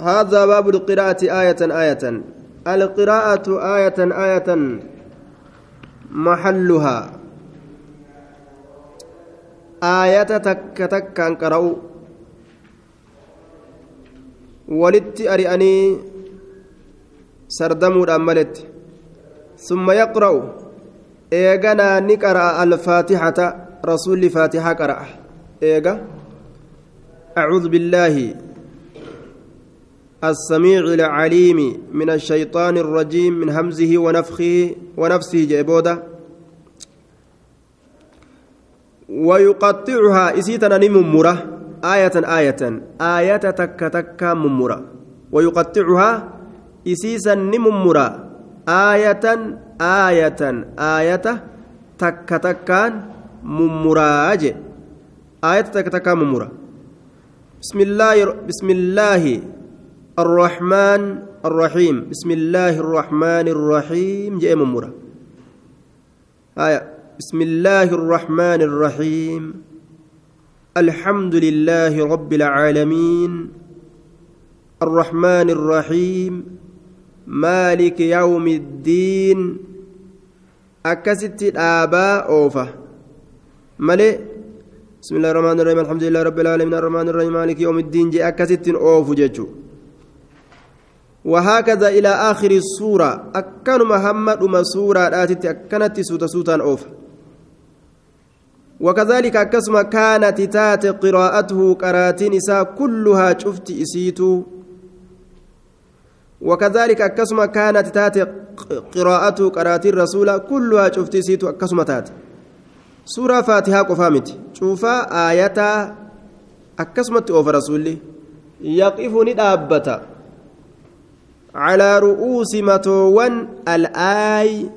هذا 0.00 0.46
باب 0.46 0.68
القراءة 0.68 1.22
آية 1.22 1.60
آية. 1.62 2.22
القراءة 2.66 3.46
آية 3.76 3.98
آية 3.98 4.78
محلها. 6.10 6.98
آية 9.82 10.22
تك 10.22 10.78
تك 10.90 11.20
قرأوا 11.20 11.74
ولت 14.68 15.20
أرئني 15.20 15.98
سردموا 17.48 18.16
أملت 18.16 18.66
ثم 19.58 19.90
يقرأ. 19.90 20.54
إيغانا 21.32 22.00
نقرأ 22.00 22.62
الفاتحة. 22.62 23.38
رسول 23.86 24.30
فاتحة 24.30 24.72
قرأ. 24.72 24.98
إيغا. 25.62 25.94
أعوذ 27.38 27.68
بالله. 27.68 28.43
السميع 30.30 30.80
العليم 30.80 31.58
من 31.92 32.10
الشيطان 32.10 32.76
الرجيم 32.78 33.32
من 33.34 33.48
همزه 33.50 33.98
ونفخه 33.98 34.74
ونفسه 34.96 35.44
جيبودا 35.44 36.02
ويقطعها 39.08 40.38
إسيتنا 40.38 40.78
نممرة 40.78 41.34
آية 41.84 42.16
آية 42.38 42.62
آية 43.00 43.36
تك 43.36 43.80
تك 43.92 44.22
ممرة 44.22 44.78
ويقطعها 45.32 46.10
إسيسا 46.88 47.34
نممرة 47.34 48.06
آية 48.68 49.26
آية 49.80 50.40
آية 50.78 51.26
تك 51.98 52.28
تكان 52.42 52.92
ممراج 53.44 54.42
آية 55.44 55.60
تك 55.60 55.88
تك 55.88 56.08
ممرة 56.08 56.48
بسم 57.62 57.80
الله 57.80 58.16
بسم 58.48 58.70
الله 58.70 59.22
الرحمن 60.14 61.02
الرحيم. 61.42 62.06
بسم 62.14 62.30
الله 62.30 62.78
الرحمن 62.78 63.46
الرحيم. 63.50 64.38
جاء 64.38 64.54
ممرة 64.54 64.94
آية. 66.54 66.80
بسم 67.18 67.38
الله 67.42 67.88
الرحمن 67.90 68.60
الرحيم. 68.62 69.42
الحمد 70.76 71.34
لله 71.34 71.94
رب 72.06 72.32
العالمين. 72.32 73.32
الرحمن 74.82 75.50
الرحيم. 75.50 76.32
مالك 77.26 78.00
يوم 78.00 78.46
الدين. 78.48 79.38
أكست 80.86 81.42
الآباء 81.42 82.30
أوفا. 82.30 82.66
ملئ 83.82 84.18
بسم 85.02 85.14
الله 85.16 85.30
الرحمن 85.30 85.58
الرحيم. 85.60 85.78
الحمد 85.78 86.02
لله 86.06 86.22
رب 86.22 86.38
العالمين. 86.38 86.74
الرحمن 86.74 87.06
الرحيم. 87.08 87.32
مالك 87.34 87.58
يوم 87.60 87.78
الدين. 87.78 88.10
جاء 88.14 88.28
أكست 88.30 88.68
أوفو 88.68 89.14
جيتشو 89.14 89.46
وهكذا 91.24 91.88
إلى 91.88 92.08
آخر 92.08 92.50
السورة. 92.50 93.30
أكن 93.34 93.80
محمد 93.88 94.42
أم 94.42 94.62
سورة 94.62 95.00
آتت 95.00 95.46
أكنت 95.46 96.00
سوتا 96.00 96.26
سوتا 96.26 96.60
أوف. 96.60 96.84
وكذلك 98.80 99.36
أكسم 99.36 99.80
كانت 99.80 100.40
تات 100.40 100.86
قراءته 100.86 101.74
قراتين 101.74 102.34
إساء 102.34 102.64
كلها 102.64 103.38
شفت 103.38 103.70
إسيتو. 103.70 104.42
وكذلك 106.40 107.00
أكسم 107.00 107.44
كانت 107.44 107.86
تات 107.88 108.18
قراءته 108.94 109.48
قراتين 109.48 109.92
الرسول 109.92 110.38
كلها 110.38 110.92
شفت 110.92 111.14
إسيتو. 111.14 111.48
أكسم 111.48 111.82
تات. 111.82 112.08
سورة 113.06 113.40
فاتحة 113.40 113.82
قفامت. 113.82 114.38
شوفا 114.52 114.94
آية 115.30 115.58
أكسمت 116.78 117.30
أوف 117.30 117.48
رسولي. 117.48 117.98
يقفني 118.60 119.32
دابتا. 119.32 120.13
على 121.54 121.98
رؤوس 121.98 122.54
متوان 122.54 123.48
الآي 123.68 124.70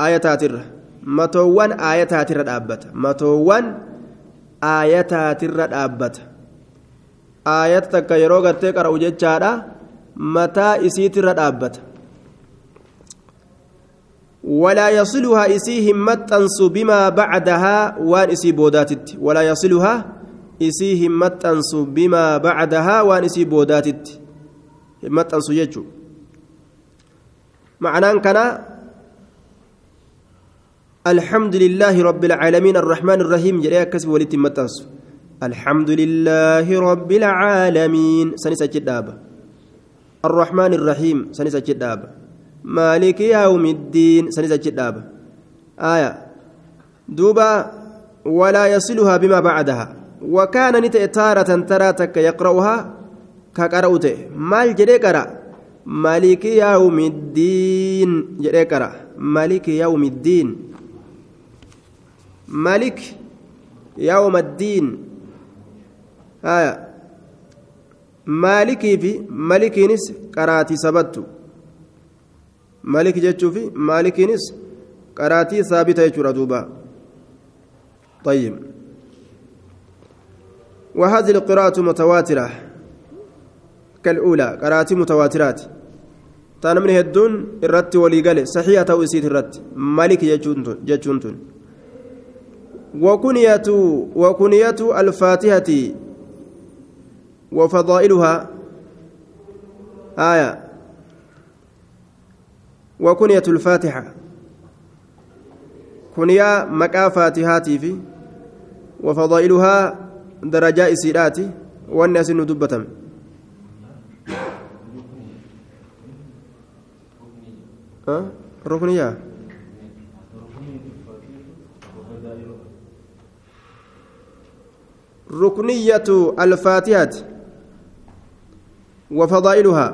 آياتاتر. 0.00 0.60
متوان 1.02 1.72
آياتاتر 1.72 2.42
دابت. 2.42 2.86
متوان 2.94 3.78
آياتاتر 4.64 5.66
دابت. 5.66 6.20
آيات 7.46 7.92
تكا 7.92 8.14
يرو 8.14 8.38
غرتي 8.38 8.70
قرأو 8.70 8.98
جيتشارا 8.98 9.52
متى 10.16 10.86
إسيتر 10.86 11.32
دابت. 11.32 11.80
ولا 14.44 14.90
يصلها 14.90 15.56
إسيهم 15.56 16.04
متنس 16.04 16.62
بما 16.62 17.08
بعدها 17.08 17.98
وان 17.98 18.30
إسي 18.30 18.52
بوداتت. 18.52 19.18
ولا 19.20 19.42
يصلها 19.42 20.06
إسيهم 20.62 21.18
متنس 21.18 21.74
بما 21.74 22.36
بعدها 22.36 23.02
وان 23.02 23.24
إسي 23.24 23.44
بوداتت. 23.44 24.20
متنس 25.02 25.50
يجو 25.50 25.84
معناه 27.80 28.12
كان 28.20 28.38
الحمد 31.06 31.56
لله 31.56 32.02
رب 32.02 32.24
العالمين 32.24 32.76
الرحمن 32.76 33.20
الرحيم 33.20 33.60
جريا 33.60 33.84
كسب 33.84 34.08
ولت 34.08 34.36
متنس 34.36 34.74
الحمد 35.40 35.90
لله 35.90 36.68
رب 36.68 37.10
العالمين. 37.12 38.36
سنسى 38.36 38.66
جدابة 38.66 39.14
الرحمن 40.24 40.72
الرحيم. 40.76 41.32
سنسى 41.32 41.60
جدابة 41.60 42.08
مالك 42.64 43.20
يوم 43.20 43.64
الدين. 43.64 44.30
سنسى 44.30 44.56
جدابة 44.60 45.02
آية. 45.80 46.12
دوبا 47.08 47.50
ولا 48.28 48.64
يصلها 48.68 49.16
بما 49.16 49.40
بعدها. 49.40 49.96
وكان 50.20 50.76
نتأ 50.84 51.06
تارة 51.06 51.50
تراتك 51.64 52.16
يقرأها 52.16 52.76
كقرأته 53.56 54.16
مال 54.36 54.76
جري 54.76 55.00
قرأ 55.00 55.39
جري 58.40 58.64
قرأ. 58.64 58.90
مالك 59.18 59.68
يوم 59.68 60.02
الدين. 60.04 60.48
ملك 62.48 62.98
يوم 63.98 64.36
الدين. 64.36 64.84
آية. 66.44 66.90
مالكي 68.26 68.98
في 68.98 69.18
ملكينس 69.30 70.12
قرأتي 70.36 70.76
سبت 70.76 71.24
ملك 72.84 73.18
جتشو 73.18 73.50
في 73.50 73.70
مالكينس 73.74 74.54
قرأتي 75.16 75.62
ثابتة 75.62 76.02
يجرى 76.02 76.32
دوبا 76.32 76.68
طيب. 78.24 78.54
وهذه 80.94 81.30
القراءة 81.30 81.80
متواترة. 81.80 82.50
كالأولى. 84.04 84.58
قرأتي 84.62 84.94
متواترات. 84.94 85.79
تانا 86.62 86.80
من 86.80 86.90
هدون 86.90 87.32
الرت 87.64 87.96
وليقال 87.96 88.48
صحيحة 88.48 88.86
أو 88.90 89.02
إسيت 89.02 89.24
الرت 89.24 89.62
مالك 89.76 90.24
جتشونتون 90.84 91.36
وكنية 93.00 93.62
وكنية 94.16 95.00
الفاتحة 95.00 95.70
وفضائلها. 97.52 98.48
آية. 100.18 100.64
وكنية 103.00 103.42
الفاتحة. 103.48 104.04
كنية 106.16 106.66
مكا 106.70 107.08
فاتحاتي 107.08 107.78
في 107.78 107.96
وفضائلها 109.02 109.98
درجاء 110.42 110.94
سيراتي 110.94 111.50
والناس 111.88 112.30
ندبتم؟ 112.30 112.84
ركنية. 118.66 119.18
ركنية 125.32 126.08
الفاتحة 126.40 127.10
وفضائلها. 129.10 129.88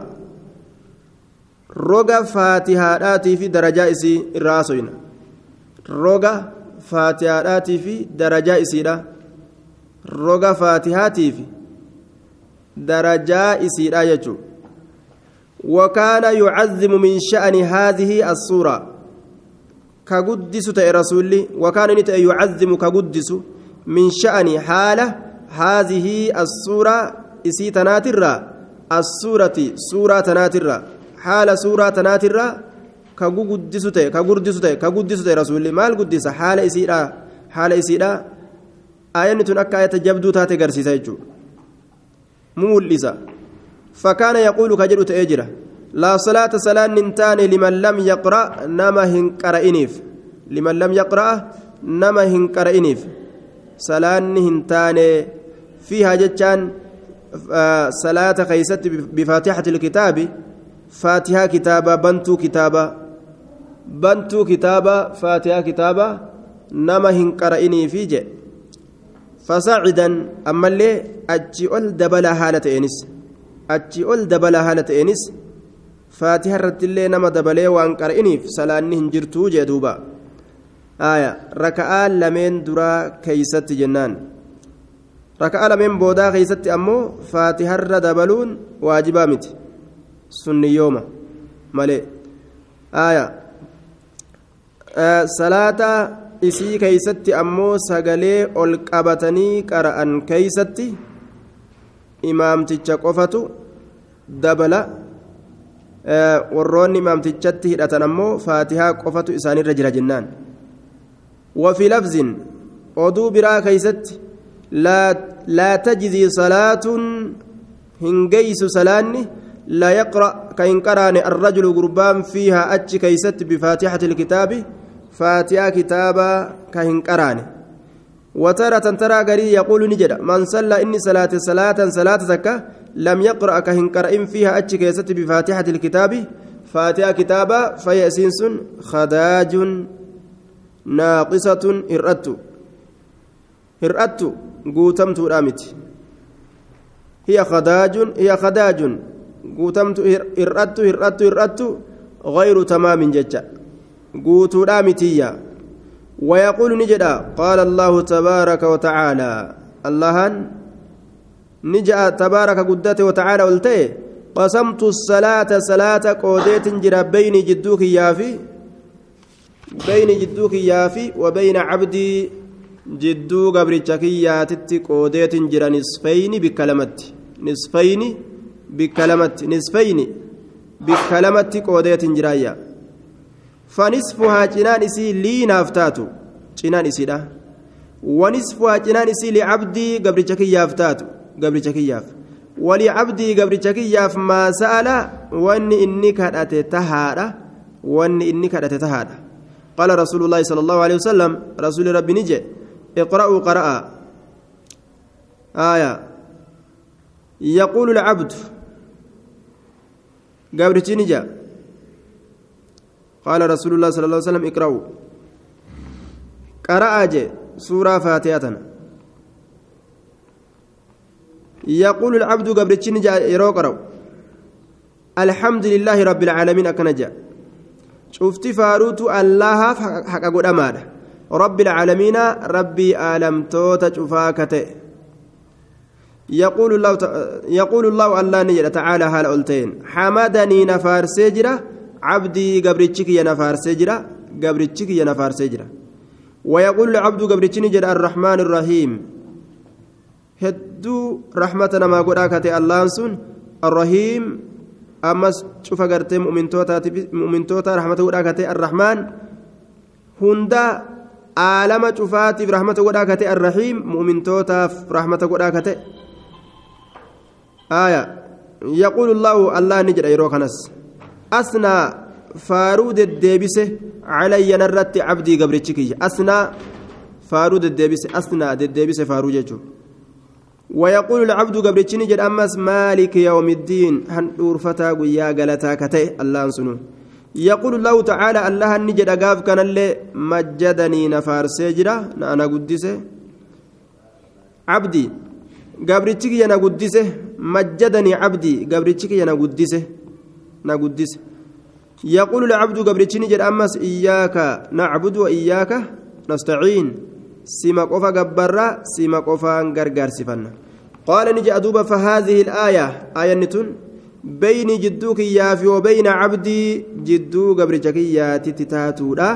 روغا 1.77 2.23
فاتحة 2.23 3.19
في 3.19 3.49
درجة 3.49 3.91
إسي 3.91 4.25
الراسوين 4.37 4.89
روغا 5.91 6.53
فاتحة 6.81 7.61
في 7.61 8.07
درجة 8.17 8.63
إسي 8.63 8.83
روغا 10.09 10.53
فاتحة 10.53 11.09
في 11.15 11.45
درجة 12.77 13.67
إسي 13.67 13.91
يجو. 14.03 14.37
وكان 15.65 16.25
يعظم 16.37 16.93
من 17.01 17.21
شأن 17.21 17.55
هذه 17.55 18.31
الصورة. 18.33 18.97
كقدس 20.07 20.67
رسولي 20.79 21.49
وكان 21.59 21.91
يعظم 22.09 22.71
كقدس 22.77 23.31
من 23.87 24.11
شأن 24.11 24.61
حالة 24.61 25.07
هذه 25.49 26.07
السورة 26.43 26.99
إسي 27.47 27.71
تناترة 27.71 28.33
السورة 28.93 29.59
سورة 29.75 30.21
تناترة 30.21 30.77
حال 31.19 31.59
سورة 31.59 31.89
تناترة 31.89 32.47
كقدسو 33.19 33.89
تي 33.97 34.11
كقدسو 34.11 34.61
تي 34.61 34.77
كقدسو 34.77 35.23
تي 35.25 35.35
رسول 35.35 35.73
مال 35.73 35.93
قدس؟ 35.99 36.29
حال 36.29 36.59
إسيرا 36.61 37.13
حال 37.51 37.73
إسيرا 37.73 38.11
آية 39.17 39.33
تن 39.47 39.59
أكا 39.59 39.79
آية 39.81 39.87
تاتي 39.87 40.57
قرسيسا 40.57 40.93
يجو 40.95 41.15
مولسا 42.57 43.13
فكان 44.03 44.37
يقول 44.37 44.71
كجر 44.77 45.03
تأجرة 45.03 45.47
لا 45.93 46.17
صلاة 46.17 46.51
صلاة 46.57 46.87
ننتان 46.87 47.39
لمن 47.53 47.75
لم 47.83 47.97
يقرأ 47.99 48.67
نما 48.67 49.05
هنقرأنيف 49.05 49.93
لمن 50.51 50.75
لم 50.79 50.93
يقرأ 50.93 51.51
نما 51.85 52.25
هنقرأنيف 52.25 53.01
صلاة 53.79 54.19
هنتان 54.19 54.99
فيها 55.81 56.15
جتان 56.15 56.71
آه 57.53 57.91
صلاة 57.91 58.39
خيست 58.45 58.81
بفاتحة 59.17 59.63
الكتاب 59.67 60.29
فاتحة 60.91 61.47
كتابة 61.47 61.95
بنتو 61.95 62.37
كتابة. 62.37 62.85
بنتو 63.87 64.45
كتابة 64.45 65.13
فاتحة 65.13 65.61
كتابة 65.61 66.19
نما 66.73 67.11
هنقرأني 67.11 67.89
في 67.89 68.05
جي 68.05 68.27
أما 70.49 70.69
اللي 70.69 71.03
أجي 71.31 71.69
أول 71.69 71.97
دبلا 71.97 72.35
حالة 72.35 72.77
إنس. 72.79 73.16
أجي 73.71 74.05
أول 74.05 74.29
دبلا 74.29 74.63
حالة 74.63 74.89
إنس 75.03 75.23
faatiha 76.17 76.57
irrattillee 76.59 77.09
nama 77.13 77.29
dabalee 77.35 77.69
waan 77.77 77.93
qara'iniif 78.01 78.49
salaanni 78.57 78.97
hin 78.99 79.09
jirtuu 79.15 79.49
jee 79.55 79.65
duuba 79.71 79.93
aya 81.13 81.31
raka'aa 81.65 82.09
lameen 82.21 82.55
duraa 82.67 82.99
keeysatti 83.25 83.77
jennaan 83.81 84.13
raka'aa 85.43 85.69
lameen 85.73 85.99
boodaa 86.03 86.31
keeysatti 86.37 86.71
ammoo 86.77 87.01
faatiharra 87.33 88.01
dabaluun 88.07 88.51
waajibaa 88.87 89.27
miti 89.33 89.51
sunniyyooma 90.43 91.03
malee 91.81 92.03
aya 93.07 93.25
salaata 95.39 95.91
isii 96.49 96.79
keeysatti 96.85 97.35
ammoo 97.43 97.75
sagalee 97.89 98.41
ol 98.63 98.73
qabatanii 98.91 99.55
qara'an 99.73 100.13
keeysatti 100.31 100.87
imaamticha 102.23 102.97
qofatu 102.97 103.41
dabala 104.29 104.81
warroonni 106.57 106.99
imaamtichatti 106.99 107.69
hidhatan 107.69 108.03
ammoo 108.03 108.39
faatihaa 108.39 108.93
qofatu 109.05 109.33
isaanirra 109.39 109.75
jira 109.75 109.91
jennaan 109.91 110.27
وفي 111.57 111.89
لفظ 111.89 112.15
oduu 112.97 113.31
biraa 113.31 113.61
keeysatti 113.65 114.21
laa 115.57 115.77
tajzii 115.87 116.29
salaatun 116.31 117.03
hin 118.01 118.17
geysu 118.35 118.69
salaanni 118.69 119.29
لا 119.67 119.91
يقرأ 119.91 120.55
كإن 120.59 120.81
قرأني 120.81 121.27
الرجل 121.27 121.75
قربان 121.75 122.23
فيها 122.23 122.75
أتش 122.75 122.97
كيست 122.97 123.43
بفاتحة 123.43 123.99
الكتاب 124.03 124.65
فاتحة 125.13 125.69
كتابا 125.69 126.55
كإن 126.73 127.01
قرأني 127.01 127.56
وترى 128.37 128.81
ترى 128.81 129.19
قري 129.29 129.53
يقول 129.53 129.89
نجد 129.89 130.13
من 130.21 130.45
صلى 130.45 130.83
إني 130.83 130.99
صلاة 130.99 131.33
صلاة 131.49 131.79
صلاة 131.89 132.19
زكاة 132.19 132.63
لم 132.95 133.19
يقرأ 133.23 133.61
كهن 133.61 133.89
قرأ 133.89 134.25
فيها 134.25 134.59
أتش 134.59 134.75
كيست 134.75 135.13
بفاتحة 135.13 135.65
الكتاب 135.69 136.25
فاتحة 136.73 137.13
كتابا 137.13 137.77
فيأسينس 137.77 138.41
خداج 138.81 139.53
ناقصة 140.87 141.65
هرأت 141.91 142.27
هرأت 143.83 144.21
قوتمت 144.77 145.21
رامت. 145.21 145.61
هي 147.29 147.45
خداج 147.45 147.95
هي 148.17 148.37
خداج. 148.37 148.81
قوتمت 149.59 149.99
هرأت 150.39 150.81
هرأت 150.81 151.23
هرأت 151.23 151.61
غير 152.25 152.63
تمام 152.63 153.11
ججا 153.11 153.43
قوت 154.25 154.57
رامتيا 154.57 155.46
ويقول 156.23 156.79
نجدا 156.79 157.15
قال 157.37 157.59
الله 157.61 158.01
تبارك 158.01 158.63
وتعالى 158.63 159.55
اللهن 159.87 160.35
نجا 161.65 162.09
تبارك 162.09 162.59
قدته 162.59 163.05
وتعالى 163.05 163.43
قلته 163.43 163.81
قسمت 164.35 164.83
الصلاة 164.83 165.51
صلاة 165.59 166.05
قوديت 166.23 166.67
جرا 166.69 167.03
بين 167.03 167.35
جدوك 167.49 167.83
يافي 167.83 168.33
بين 169.87 170.09
جدوك 170.21 170.53
يافي 170.53 171.13
وبين 171.17 171.57
عبدي 171.57 172.31
جدو 173.03 173.51
قبرتك 173.57 174.03
ياتت 174.03 174.71
قوديت 174.89 175.35
جرا 175.53 175.69
نصفين 175.69 176.33
بكلمت 176.45 176.99
نصفين 177.49 178.03
بكلمت 178.79 179.39
نصفين 179.53 179.99
بكلمت 180.87 181.53
قوديت 181.67 182.05
جرايا 182.17 182.53
فنصفها 183.69 184.45
جنان 184.47 184.83
إسي 184.83 185.13
لي 185.13 185.47
نافتاتو 185.47 186.07
جنان 186.57 186.87
إسي 186.87 187.05
ده 187.05 187.29
ونصفها 188.03 188.77
جنان 188.77 189.09
إسي 189.09 189.31
لعبدي 189.31 189.99
قبرتك 189.99 190.41
يافتاتو 190.41 191.07
gabricha 191.39 191.73
kiyyaaf 191.73 192.05
walii 192.59 192.89
cabdii 192.89 193.35
gabricha 193.35 193.75
kiyyaaf 193.75 194.17
maa 194.17 194.53
sa'ala 194.53 195.29
wanni 195.33 195.83
inni 195.85 196.13
kadhate 196.13 196.63
tahaadha 196.63 197.35
wanni 197.85 198.29
inni 198.29 198.49
kadhate 198.49 198.79
tahaadha 198.79 199.27
قال 199.77 199.93
رسول 199.99 200.25
الله 200.25 200.43
صلى 200.43 200.61
الله 200.61 200.79
عليه 200.81 200.95
وسلم 200.95 201.33
رسول 201.61 201.95
ربي 201.95 202.13
نجي 202.13 202.41
اقرأوا 202.99 203.39
قرأ 203.45 203.69
آية. 205.57 205.93
يقول 207.41 207.91
العبد 207.91 208.33
قبل 210.57 210.77
نجا. 210.97 211.36
قال 213.27 213.51
رسول 213.51 213.75
الله 213.75 213.91
صلى 213.91 214.05
الله 214.05 214.17
عليه 214.17 214.31
وسلم 214.31 214.45
اقرأوا. 214.47 214.81
قرأ 216.69 216.95
سورة 217.57 217.99
فاتحة. 217.99 218.45
يقول 221.67 222.17
العبد 222.17 222.49
قبل 222.59 222.77
تشنجا 222.77 223.27
يروقرو 223.27 223.77
الحمد 225.19 225.67
لله 225.67 226.05
رب 226.05 226.23
العالمين 226.23 226.67
أكنجا 226.67 227.13
شفت 228.11 228.49
فاروت 228.49 229.01
الله 229.01 229.61
حق 230.13 230.25
أمانة 230.47 230.83
رب 231.33 231.61
العالمين 231.61 232.17
ربي 232.59 232.99
آلم 232.99 233.43
توتا 233.43 233.89
يقول 236.29 236.75
الله 236.75 236.93
يقول 237.49 237.87
الله 237.87 238.21
الله 238.21 238.69
تعالى 238.69 239.05
هال 239.05 239.27
ألتين. 239.27 239.69
حمدني 239.87 240.65
نفار 240.65 241.05
سجرة 241.97 242.03
عبدي 242.03 242.61
قبرتشك 242.61 243.09
يا 243.09 243.23
نفار 243.23 243.55
سجرة 243.57 243.97
قبرتشك 244.43 244.91
يا 244.91 245.05
نفار 245.05 245.31
سجرة 245.31 245.67
ويقول 246.45 246.89
العبد 246.91 247.23
قبرتشني 247.23 247.79
الرحمن 247.79 248.41
الرحيم 248.41 248.91
rahmata 251.35 251.79
namaa 251.81 252.05
godhaa 252.05 252.29
kate 252.29 252.53
allaan 252.53 252.89
sun 252.91 253.19
arrahiim 253.63 254.41
ammas 255.03 255.45
cufa 255.65 255.89
gartee 255.89 256.19
mu'mintoota 256.19 257.77
rahmata 257.77 258.03
godhaa 258.03 258.23
kate 258.23 258.45
arrahmaan 258.47 258.99
hunda 260.21 260.85
aalama 261.37 261.93
cufaatiif 261.93 262.51
rahmata 262.51 262.83
godhaa 262.83 263.07
kate 263.07 263.29
arrahiim 263.29 263.81
mu'mintootaaf 263.81 264.91
rahmata 264.91 265.27
godhaa 265.27 265.53
kate 265.53 265.79
aya 267.71 268.03
yaquulu 268.63 269.15
llaahu 269.17 269.51
allah 269.51 269.83
ni 269.83 269.93
jedha 269.97 270.13
yeroo 270.13 270.29
kanas 270.29 270.69
asnaa 271.40 271.84
faaruu 272.48 272.94
deddeebise 273.00 273.64
calayya 274.08 274.62
narratti 274.64 275.06
cabdii 275.08 275.38
gabrichi 275.42 275.78
kiyya 275.78 276.02
asnaa 276.08 276.44
faaruu 277.30 277.64
deddeebise 277.66 278.08
asnaa 278.20 278.56
deddeebise 278.56 279.06
faaruu 279.12 279.36
jechuudha 279.38 279.72
ويقول 280.74 281.22
العبد 281.24 281.56
قبل 281.68 281.84
جد 281.84 282.20
أمس 282.20 282.58
مالك 282.58 283.16
يوم 283.16 283.50
الدين 283.50 284.04
هندور 284.16 284.58
فتى 284.58 284.90
قيا 285.00 285.28
قلتا 285.38 285.72
كتئ 285.82 286.22
الله 286.22 286.50
سنو 286.58 286.76
يقول 287.36 287.74
الله 287.80 287.96
تعالى 288.12 288.40
الله 288.48 288.72
النجد 288.76 289.10
أقاف 289.16 289.38
كان 289.48 289.60
اللي 289.60 289.88
مجدني 290.32 291.02
نفار 291.14 291.46
سجرة 291.58 291.96
أنا 292.34 292.46
قدسه 292.54 292.96
عبدي 294.74 295.06
قبرتك 295.90 296.32
ينا 296.42 296.56
قدسه 296.64 297.06
مجدني 297.56 298.12
عبدي 298.22 298.54
قبرتك 298.72 299.12
ينا 299.12 299.34
قدسه 299.42 299.82
نقدسه 300.66 301.20
يقول 302.04 302.44
العبد 302.44 302.78
قبرتك 302.90 303.18
نجد 303.18 303.42
أمس 303.42 303.78
إياك 303.78 304.36
نعبد 304.72 305.18
وإياك 305.18 305.72
نستعين 306.30 306.88
سما 307.44 307.84
قفا 307.84 308.10
قبرا 308.18 308.68
سما 308.84 309.20
قفا 309.20 309.62
غرغر 309.78 310.10
سفنا 310.10 310.52
قال 311.08 311.36
نجي 311.36 311.56
أدوب 311.56 311.82
فهذه 311.82 312.42
الآية 312.42 312.86
آية 313.18 313.34
نتون 313.34 313.68
بين 314.24 314.68
جدوك 314.68 315.20
يافي 315.20 315.68
وبين 315.68 316.08
عبدي 316.08 316.86
جدو 317.04 317.54
قبر 317.54 317.76
جكياتي 317.76 318.52
تتاتودا 318.52 319.30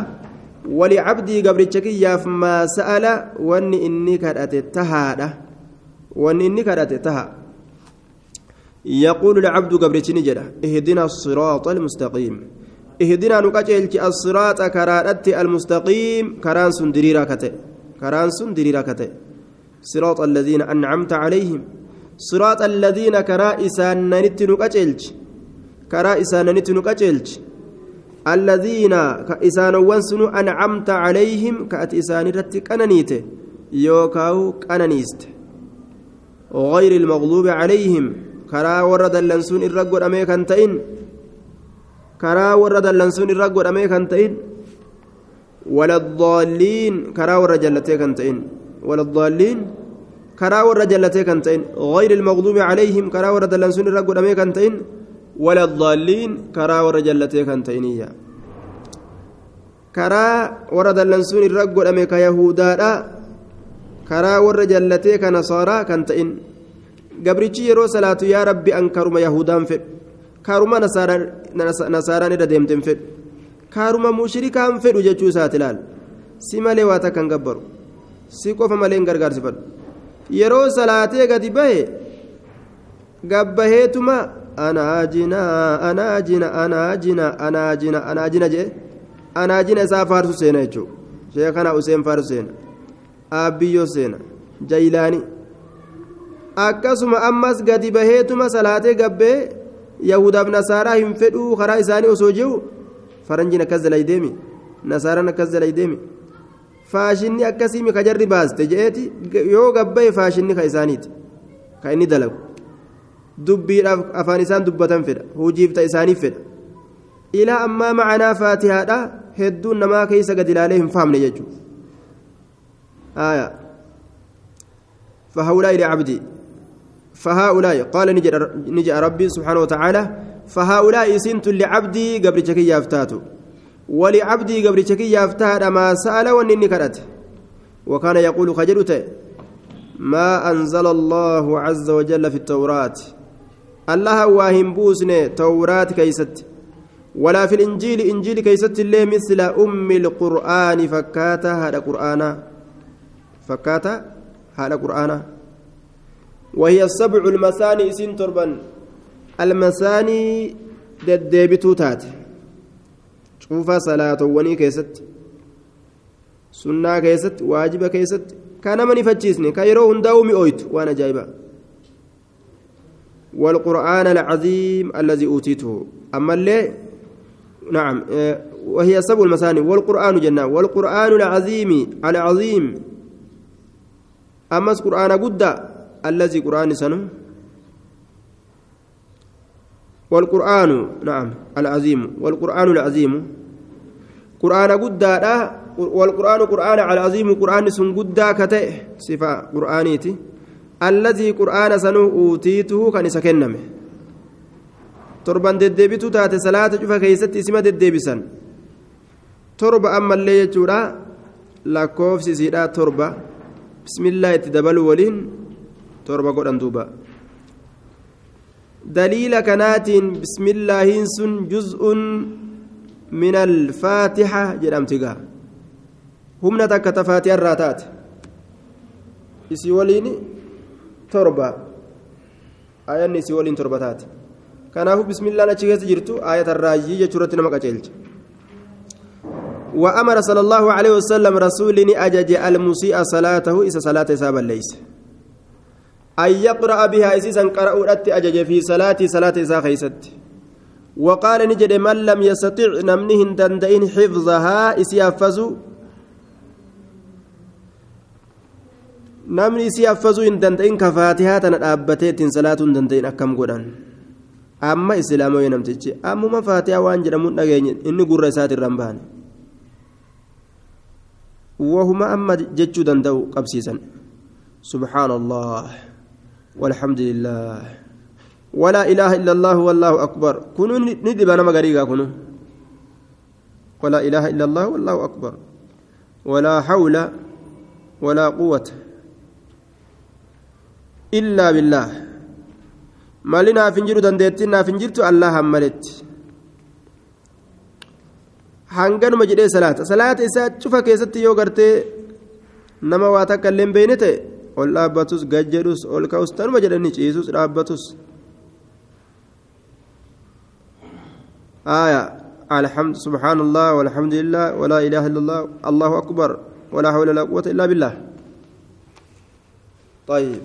ولعبدي 0.69 1.41
قبر 1.41 1.61
جكياف 1.61 2.27
ما 2.27 2.65
سأل 2.65 3.05
واني 3.39 3.85
إني 3.85 4.17
كرأت 4.17 4.55
تهادا 4.55 5.33
واني 6.15 6.47
إني 6.47 6.63
كرأت 6.63 6.93
تها 6.93 7.38
يقول 8.84 9.38
العبد 9.38 9.74
قبر 9.74 9.96
نجدة 9.96 10.44
اهدنا 10.64 11.04
الصراط 11.04 11.68
المستقيم. 11.68 12.34
اهدنا 13.02 13.40
نقاتل 13.40 13.98
الصراط 14.08 14.62
كرادت 14.62 15.28
المستقيم 15.28 16.40
كران 16.40 16.70
سندريرا 16.70 17.24
sun 18.30 18.54
diriiraa 18.54 18.84
ka 18.84 18.94
ta'e 18.94 19.10
صراط 19.82 20.20
الذين 20.20 20.62
أنعمت 20.62 21.12
عليهم. 21.12 21.60
صراط 22.16 22.62
الذين 22.62 23.20
كرا 23.20 23.66
إسان 23.66 24.10
نقجلج 24.10 25.10
كرا 25.92 26.20
إسان 26.20 26.46
نقجلج 26.46 27.38
الذين 28.28 28.94
كإسان 29.28 29.74
وانسن 29.74 30.34
أنعمت 30.34 30.90
عليهم 30.90 31.68
كأت 31.68 31.94
إسان 31.94 32.26
رتك 32.26 32.72
أنانيت 32.72 33.24
يوكاو 33.72 34.54
أنانيست 34.70 35.28
غير 36.52 36.92
المغلوب 36.96 37.46
عليهم. 37.48 38.29
كرا 38.52 38.76
ورد 38.90 39.14
اللنسون 39.22 39.62
الرقود 39.68 40.02
أميكا 40.08 40.36
تئن 40.50 40.72
كرا 42.22 42.48
ورد 42.62 42.86
اللنسون 42.92 43.28
الرقود 43.34 43.66
أميكا 43.72 43.98
تئن 44.12 44.32
ولا 45.76 45.96
الضالين 46.02 46.94
كرا 47.16 47.34
ورد 47.42 47.60
جلتي 47.64 47.94
تئن 48.18 48.36
ولا 48.88 49.02
الضالين 49.06 49.58
كرا 50.40 50.60
ورجلتي 50.68 51.20
كنتين 51.28 51.60
غير 51.94 52.10
المغضوب 52.18 52.56
عليهم 52.68 53.04
كرا 53.14 53.28
وردلنسون 53.34 53.86
الرقود 53.90 54.16
أمي 54.20 54.34
كنتين 54.40 54.74
ولا 55.46 55.62
الضالين 55.68 56.30
كرا 56.56 56.78
ورجلتي 56.86 57.40
كنتين 57.48 57.84
كرا 59.96 60.26
وردلنسون 60.76 61.42
الرقود 61.50 61.86
أمي 61.92 62.04
كيهودا 62.12 62.70
كرا 64.08 64.34
ورجلتي 64.44 65.12
كنصارى 65.22 65.76
كنتين 65.90 66.28
gabrichi 67.26 67.68
yeroo 67.68 67.88
salaatu 67.94 68.24
yaa 68.34 68.44
rabbi 68.50 68.72
an 68.78 68.90
karuma 68.96 69.20
yahudaan 69.26 69.66
fedhu 69.70 69.86
karuma 70.42 70.80
nasaaraan 70.80 72.32
irra 72.36 72.46
deemteen 72.52 72.82
fedhu 72.88 73.04
karuma 73.76 74.10
mushrikaan 74.20 74.80
fedhu 74.84 75.02
jechuu 75.08 75.28
isaati 75.32 75.56
ilaal 75.60 75.78
si 76.38 76.60
malee 76.60 76.84
waa 76.90 76.98
takkan 76.98 77.28
gabbaru. 77.28 77.62
Si 78.28 78.54
qofa 78.54 78.76
malee 78.82 78.96
hin 78.98 79.06
gargaarsifadhu 79.08 79.60
yeroo 80.40 80.66
salaatee 80.76 81.26
gadi 81.32 81.50
bahe 81.56 81.80
gabbaheetuma 83.32 84.16
anaajina 84.66 85.40
anaajina 85.88 86.52
anaajina 86.62 87.26
anaajina 87.46 88.06
anaajina 88.12 88.48
jee. 88.54 88.70
Anaajina 89.34 89.82
isaa 89.82 90.06
faarsu 90.06 90.34
seena 90.38 90.60
jechuudha 90.64 90.92
sheekana 91.34 91.74
useen 91.74 92.04
faarsu 92.04 92.28
seena. 92.28 92.48
Aabbiyyoo 93.40 93.86
seena. 93.86 94.16
Jaylaani 94.70 95.20
akkasuma 96.56 97.18
ammas 97.28 97.62
gadi 97.64 97.90
baheetuma 97.90 98.48
salaatee 98.50 98.94
gabbee 98.94 99.48
yahudaaf 100.12 100.48
nasaaraa 100.48 100.94
hin 100.94 101.14
fedhuu 101.14 101.56
karaa 101.56 101.78
isaanii 101.84 102.08
osoo 102.16 102.32
jiru 102.32 102.62
faranjiin 103.28 103.62
akkas 103.62 103.82
dalay 103.82 104.04
deemi. 104.04 104.30
Nasaaraan 104.84 105.28
akkas 105.28 105.50
dalay 105.52 105.72
deemi. 105.72 105.98
Faashinni 106.92 107.44
akkasiimi 107.44 107.92
ka 107.92 108.02
jarri 108.04 108.26
baaste 108.26 108.66
je'eeti 108.70 109.12
yoo 109.54 109.72
gabba'e 109.72 110.12
faashinni 110.12 110.54
ka 110.54 110.64
isaaniiti 110.70 111.08
ka 111.82 111.92
inni 111.92 112.06
dalagu. 112.06 112.36
Dubbiidhaaf 113.46 114.00
afaan 114.22 114.40
isaan 114.40 114.64
dubbatan 114.64 115.04
fedha 115.04 115.22
hujiif 115.36 115.72
ta 115.74 115.82
isaaniif 115.82 116.20
fedha. 116.20 116.40
Ilaa 117.32 117.60
ammaa 117.66 117.92
macanaa 117.94 118.34
faatihaadha 118.34 118.98
hedduun 119.38 119.78
namaa 119.84 120.06
keessa 120.06 120.34
gadi 120.34 120.52
ilaalee 120.52 120.78
hin 120.82 120.88
fahamne 120.96 121.18
jechuudha. 121.24 121.56
Fahaulaa 125.34 125.70
ilaa 125.78 125.90
cabdii 125.94 126.20
فهؤلاء 127.22 127.76
قال 127.94 128.08
نجأ 128.76 129.00
ربي 129.06 129.26
سبحانه 129.36 129.60
وتعالى 129.64 130.02
فهؤلاء 130.54 131.08
سنت 131.24 131.46
لعبدي 131.60 132.08
قبل 132.24 132.46
شكي 132.46 132.66
يافتاتو. 132.72 133.18
ولعبدي 134.00 134.56
قبل 134.66 134.78
شكي 134.88 135.12
يفتهد 135.16 135.62
ما 135.76 135.86
سأل 136.04 136.26
ونني 136.36 136.68
كرت. 136.72 136.96
وكان 137.86 138.16
يقول 138.16 138.48
خجلت 138.58 138.90
ما 140.14 140.50
أنزل 140.50 140.86
الله 140.86 141.60
عز 141.60 141.88
وجل 141.90 142.24
في 142.30 142.36
التوراة؟ 142.36 142.98
الله 143.94 144.26
واهم 144.26 144.74
بوسني 144.74 145.28
توراة 145.28 145.90
كيست 145.98 146.34
ولا 147.14 147.46
في 147.46 147.54
الإنجيل 147.54 148.00
إنجيل 148.00 148.40
كيست 148.40 148.80
اللي 148.80 149.06
مثل 149.06 149.40
أم 149.40 149.90
القرآن 149.90 150.86
فكاتا 150.86 151.52
هذا 151.52 151.78
قرآنا 151.78 152.30
فكاتا 153.48 153.94
هذا 154.56 154.76
قرآنا 154.76 155.39
وهي 156.54 156.84
السبع 156.84 157.18
المثاني 157.18 157.92
سن 157.92 158.16
تربا 158.16 158.58
المثاني 159.40 160.56
ددبتو 161.06 161.72
تاتي 161.72 162.12
cuunfaa 163.50 163.80
salaatowwanii 163.80 164.56
keessatti 164.56 165.02
sunnaa 166.50 167.00
keessatti 167.00 167.44
waajiba 167.44 167.88
keessatti 167.88 168.34
ka 168.60 168.76
nama 168.76 168.94
nifachiisne 168.94 169.52
ka 169.52 169.64
yeroo 169.64 169.86
hundaa'u 169.90 170.24
mi'ooytu 170.24 170.64
waan 170.72 170.88
ajaa'ibaa 170.88 171.28
والقرآن 173.38 174.06
العظيم 174.06 174.96
الذي 174.96 175.26
أوتيته. 175.26 175.86
أما 176.14 176.34
اللي 176.34 176.72
نعم 177.72 178.04
وهي 178.66 179.02
سبع 179.02 179.22
المثاني. 179.22 179.60
والقرآن 179.60 180.20
جنة. 180.20 180.46
والقرآن 180.46 181.12
العظيم 181.12 181.90
العظيم. 182.04 182.74
أما 184.52 184.72
القرآن 184.72 185.12
قد 185.12 185.42
الذي 186.06 186.38
قرآن 186.40 186.74
سنه 186.74 187.08
والقرآن 190.10 190.70
نعم 191.04 191.28
العظيم 191.58 192.00
والقرآن 192.20 192.68
العظيم 192.70 193.12
قرآن 194.42 194.70
قدادا 194.70 195.36
والقرآن 195.78 196.40
قرآن 196.40 196.78
على 196.78 197.00
عظيم 197.00 197.34
قرآن 197.34 197.70
سن 197.70 197.94
قدا 197.94 198.32
كتئ 198.32 198.66
صفة 198.98 199.32
قرآنيتي 199.54 200.12
الذي 200.82 201.28
قرآن 201.30 201.78
سنو 201.78 202.04
أوتيته 202.18 202.90
كان 202.90 203.08
سكنمه 203.08 203.62
torban 205.24 205.58
deddeebitu 205.60 206.08
taate 206.10 206.38
salaata 206.40 206.78
cufa 206.80 206.96
keessatti 207.02 207.38
isima 207.42 207.60
deddeebisan 207.66 208.20
torba 209.60 209.88
ammallee 209.98 210.36
jechuudha 210.42 210.78
lakkoofsi 211.74 212.30
isiidha 212.34 212.62
torba 212.76 213.06
bismillaa 213.84 214.32
itti 214.38 214.54
dabaluu 214.56 214.86
waliin 214.90 215.16
torba 216.10 216.32
godhan 216.36 216.58
duuba. 216.62 216.84
Daliila 218.96 219.42
kanaatiin 219.48 220.06
bismillaahiin 220.22 221.06
sun 221.16 221.32
juz'un 221.52 222.00
من 223.12 223.34
الفاتحة 223.34 224.54
جرمت 224.62 224.92
قا 225.02 225.16
همنا 226.42 226.66
تكت 226.66 226.98
فاتحة 226.98 227.34
الراتات 227.34 227.82
إسي 229.52 229.70
وليني 229.70 230.12
تربة 231.10 231.48
آية 232.88 233.18
إسي 233.18 233.32
ولين 233.32 233.54
تربتات 233.54 234.02
كانه 234.74 235.02
بسم 235.02 235.26
الله 235.26 235.44
نتشيكس 235.44 235.84
جرتو 235.84 236.14
آية 236.32 236.46
الراجي 236.52 237.06
جرت 237.06 237.34
نمك 237.34 237.54
أجلت 237.54 237.86
وأمر 239.74 240.20
صلى 240.20 240.40
الله 240.40 240.72
عليه 240.72 240.92
وسلم 240.98 241.34
رسولني 241.36 241.94
أجج 242.06 242.30
المسيء 242.32 243.02
صلاته 243.02 243.62
إذا 243.62 243.78
صلاة 243.78 244.14
سابا 244.14 244.38
ليس 244.38 244.68
أن 246.24 246.30
يقرأ 246.48 246.80
بها 246.92 247.10
إسيسا 247.18 247.42
قرأوا 247.56 247.84
أجج 248.18 248.36
في 248.48 248.56
صلاتي 248.60 249.08
صلاة 249.08 249.36
إسا 249.44 249.60
خيست 249.60 250.00
وقال 250.96 251.40
نجد 251.48 251.72
من 251.86 251.96
لم 252.08 252.20
يستطع 252.22 252.70
نمنه 252.88 253.20
دندئن 253.40 253.82
حفظها 253.94 254.80
إسيافزو 254.80 255.46
namni 259.30 259.66
isii 259.70 259.86
affazuu 259.86 260.24
hin 260.26 260.40
danda'in 260.42 260.76
ka 260.78 260.88
faatihaa 260.94 261.40
tana 261.42 261.58
dhaabbatee 261.62 262.08
ittiin 262.12 262.32
salaatuu 262.36 262.66
hin 262.66 262.74
danda'in 262.76 263.06
akkam 263.10 263.36
godhan 263.38 263.62
amma 264.70 264.96
islaamaa 265.02 265.50
namtichi 265.54 265.94
ammuma 266.12 266.40
faatihaa 266.48 266.80
waan 266.86 267.04
jedhamuun 267.04 267.36
dhageenye 267.38 267.76
inni 267.90 268.06
gurra 268.12 268.32
isaati 268.32 268.58
irraan 268.58 268.78
bahane 268.80 269.02
wahuma 271.74 272.10
amma 272.16 272.36
jechuu 272.62 272.86
danda'u 272.90 273.22
qabsiisan 273.36 273.78
subhaana 274.72 275.20
allah 276.56 276.62
walhamdulillah 276.62 277.80
ولا 278.50 278.82
إله 278.82 279.22
إلا 279.22 279.32
الله 279.32 279.56
والله 279.62 279.92
أكبر. 280.02 280.34
كنوا 280.58 280.78
ندب 281.06 281.28
أنا 281.30 281.42
مغريقا 281.46 281.86
كنوا 281.86 282.10
ولا 283.82 284.02
إله 284.02 284.24
إلا 284.34 284.44
الله 284.44 284.64
والله 284.74 284.96
أكبر. 285.04 285.32
ولا 286.26 286.54
حول 286.66 286.96
ولا 288.02 288.26
قوة 288.28 288.66
إلا 291.14 291.46
بالله. 291.54 291.86
مالنا 293.22 293.70
فنجر 293.70 293.98
دندتنا 294.02 294.58
فنجرت 294.66 294.98
الله 294.98 295.30
هملت 295.40 295.84
hanganuma 298.70 299.26
jedhee 299.26 299.48
salaata 299.50 299.82
salaata 299.84 300.22
isaa 300.22 300.50
cufa 300.62 300.82
keessatti 300.86 301.22
yoo 301.22 301.34
gartee 301.34 301.84
nama 302.82 303.10
waa 303.10 303.26
takka 303.26 303.50
illee 303.50 303.64
hin 303.66 303.72
beeyne 303.74 303.96
ta'e 304.02 304.14
ol 304.56 304.72
dhaabbatus 304.74 305.26
gad 305.28 305.54
ol 305.86 306.08
ka'us 306.08 306.30
tanuma 306.36 306.60
jedhanii 306.60 306.92
ciisus 306.92 307.26
dhaabbatus. 307.30 307.96
آية 311.66 312.02
الحمد 312.52 312.96
سبحان 312.96 313.40
الله 313.40 313.74
والحمد 313.74 314.14
لله 314.14 314.56
ولا 314.56 314.78
إله 314.80 315.06
إلا 315.06 315.18
الله 315.18 315.40
الله 315.66 315.98
أكبر 315.98 316.30
ولا 316.72 316.92
حول 316.92 317.08
ولا 317.08 317.22
قوة 317.22 317.46
إلا 317.46 317.66
بالله 317.66 317.92
طيب 320.08 320.40